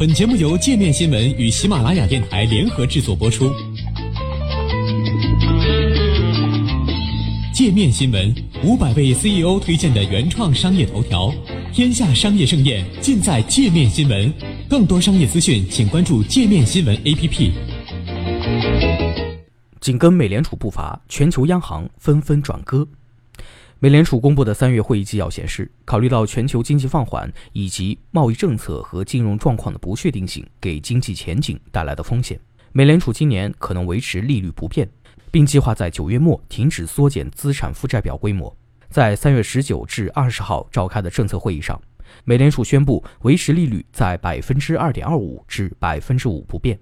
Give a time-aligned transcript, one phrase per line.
[0.00, 3.52] 本节目由界面新闻与喜马拉雅电台联合制作播出。
[7.52, 8.34] 界面新闻
[8.64, 11.30] 五百位 CEO 推荐的原创商业头条，
[11.70, 14.32] 天下商业盛宴尽在界面新闻。
[14.70, 17.50] 更多商业资讯，请关注界面新闻 APP。
[19.82, 22.88] 紧跟美联储步伐，全球央行纷纷转鸽。
[23.82, 32.38] 美联储公布的三月会议纪要显示，考虑到全球经济放缓以及贸易政策和金融状况的不确定性给经济前景带来的风险，
[32.72, 34.86] 美联储今年可能维持利率不变，
[35.30, 38.54] 并计划在九月末停止缩减资产负债表规模。
[38.90, 41.80] 在三月十九至二十号召开的政策会议上，
[42.24, 46.78] 美联储宣布维持利率在百分之二点二五至百分之五不变，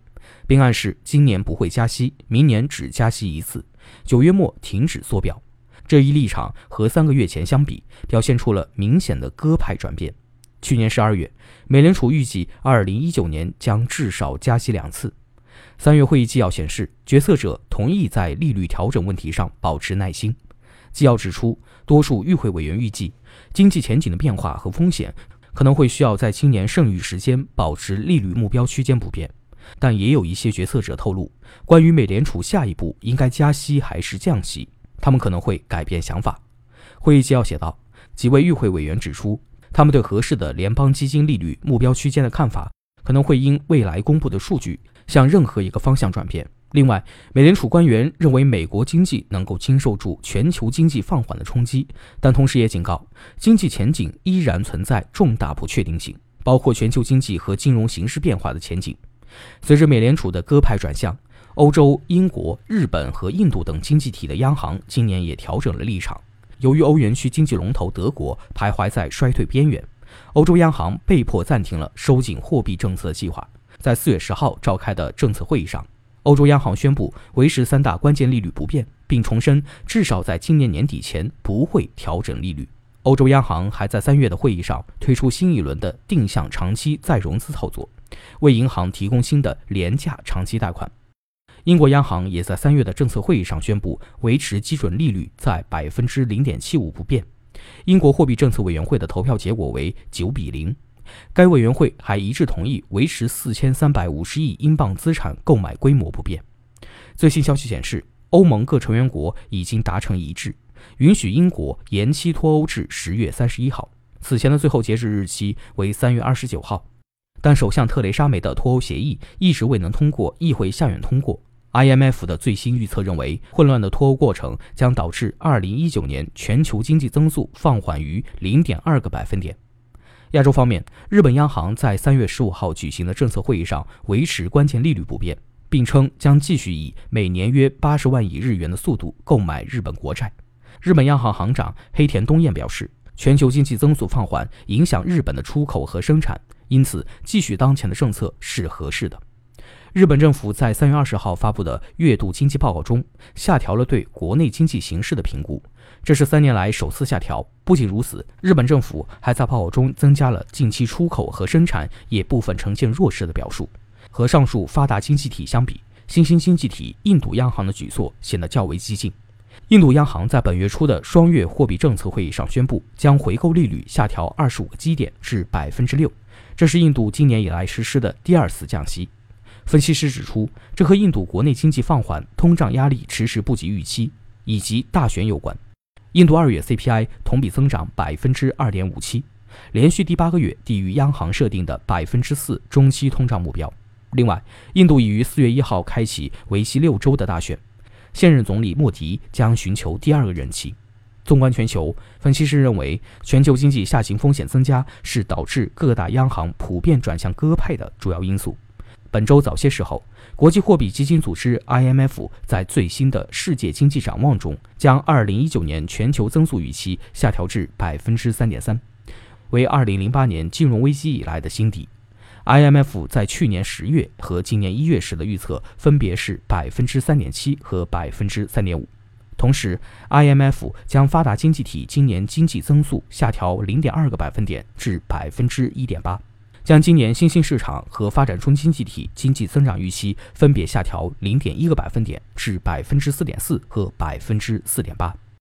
[0.48, 3.64] 并暗示今年不会加息，明年只加息一次，
[4.02, 5.40] 九月末停止缩表。
[5.88, 10.14] 这一立场和三个月前相比，表现出了明显的鸽派转变。
[10.60, 11.32] 去年十二月，
[11.66, 15.10] 美联储预计二零一九年将至少加息两次。
[15.78, 20.34] 三月会议纪要显示，决策者同意在利率调整问题上保持耐心。
[20.92, 23.12] 纪要指出，多数与会委员预计，
[23.54, 25.14] 经济前景的变化和风险
[25.54, 29.30] 可能会需要在今年剩余时间保持利率目标区间不变。
[29.78, 31.32] 但也有一些决策者透露，
[31.64, 34.68] 关于美联储下一步应该加息还是降息。
[35.08, 36.38] 他们可能会改变想法。
[36.98, 37.78] 会议纪要写道，
[38.14, 39.40] 几位与会委员指出，
[39.72, 42.70] 他们对合适的联邦基金利率目标区间的看法
[43.02, 46.46] 可能会因未来公布的数据向任何一个方向转变。
[46.72, 51.88] 另外，美联储官员认为美国经济能够经受住全球经济放缓的冲击，
[52.20, 53.02] 但同时也警告，
[53.38, 56.14] 经济前景依然存在重大不确定性，
[56.44, 58.94] 包括全球经济和金融形势变化的前景。
[59.62, 61.16] 随着美联储的鸽派转向。
[61.58, 66.16] 欧洲、英国、日本和印度等经济体的央行今年也调整了立场。
[66.58, 69.82] 由于欧元区经济龙头德国徘徊在衰退边缘，
[70.34, 73.44] 欧洲央行被迫暂停了收紧货币政策计划。
[73.80, 75.84] 在四月十号召开的政策会议上，
[76.22, 82.68] 欧洲央行宣布维持三大关键利率不变，并重申至少在今年年底前不会调整利率。
[83.02, 87.88] 欧洲央行还在三月的会议上推出新一轮的定向长期再融资操作，
[88.42, 90.88] 为银行提供新的廉价长期贷款。
[91.68, 97.22] 英国央行也在三月的政策会议上宣布维持基准利率在百分之零点七五不变。
[97.84, 100.74] 英国货币政策委员会的投票结果为九比零。
[101.34, 106.42] 该委员会还一致同意维持四千三百五十亿英镑资产购买规模不变。
[107.14, 110.56] 最新消息显示，欧盟各成员国已经达成一致，
[110.96, 113.90] 允许英国延期脱欧至十月三十一号。
[114.22, 116.86] 此前的最后截止日期为三月二十九号，
[117.42, 121.38] 但首相特蕾莎梅的脱欧协议一直未能通过议会下院通过。
[121.72, 129.56] IMF 的最新预测认为，混乱的脱欧过程将导致2019年全球经济增速放缓于0.2个百分点。
[130.32, 135.36] 亚洲方面，日本央行在3月15号举行的政策会议上维持关键利率不变，
[135.68, 140.32] 并称将继续以每年约80万亿日元的速度购买日本国债。
[140.80, 149.20] 日本央行行长黑田东彦表示，全球经济增速放缓影响日本的出口和生产，因此继续当前的政策是合适的。
[149.94, 153.02] 日本政府在三月二十号发布的月度经济报告中，
[153.34, 155.62] 下调了对国内经济形势的评估，
[156.04, 157.44] 这是三年来首次下调。
[157.64, 163.68] 不仅如此，日本政府还在报告中增加了近期出口和生产也部分呈现弱势的表述。
[164.10, 169.10] 和上述发达经济体相比，新兴经济体印度央行的举措显得较为激进。
[169.68, 176.10] 印度央行在本月初的双月货币政策会议上宣布，将回购利率下调二十五个基点至百分之六，
[176.54, 179.08] 这是印度今年以来实施的第二次降息。
[179.68, 184.10] 分析师指出，这和印度国内经济放缓、通胀压力迟迟不及预期
[184.44, 185.54] 以及大选有关。
[186.12, 189.22] 印度二月 CPI 同比增长百分之二点五七，
[189.72, 193.70] 连续第八个月低于央行设定的百分之四中期通胀目标。
[194.12, 194.42] 另外，
[194.72, 197.58] 印度已于四月一号开启为期六周的大选，
[198.14, 200.74] 现任总理莫迪将寻求第二个任期。
[201.26, 208.56] 纵观全球，分析师认为，全球经济下行风险增加是导致各大央行普遍转向鸽派的主要因素。
[209.10, 210.02] 本周早些时候，
[210.36, 218.78] 国际货币基金组织 （IMF） 在最新的世界经济展望中，将2019年全球增速预期下调至百分之三点三，
[219.50, 221.88] 为2008年金融危机以来的新低。
[222.44, 228.88] IMF 在去年十月和今年一月时的预测分别是百分之三点七和百分之三点五。
[229.36, 229.78] 同时
[230.10, 236.20] ，IMF 将发达经济体今年经济增速下调零点二个百分点至百分之一点八。
[236.68, 245.16] 将今年新兴市场和发展中经济体经济增长预期分别下调零点一个百分点至百分之四点四和百分之四点八。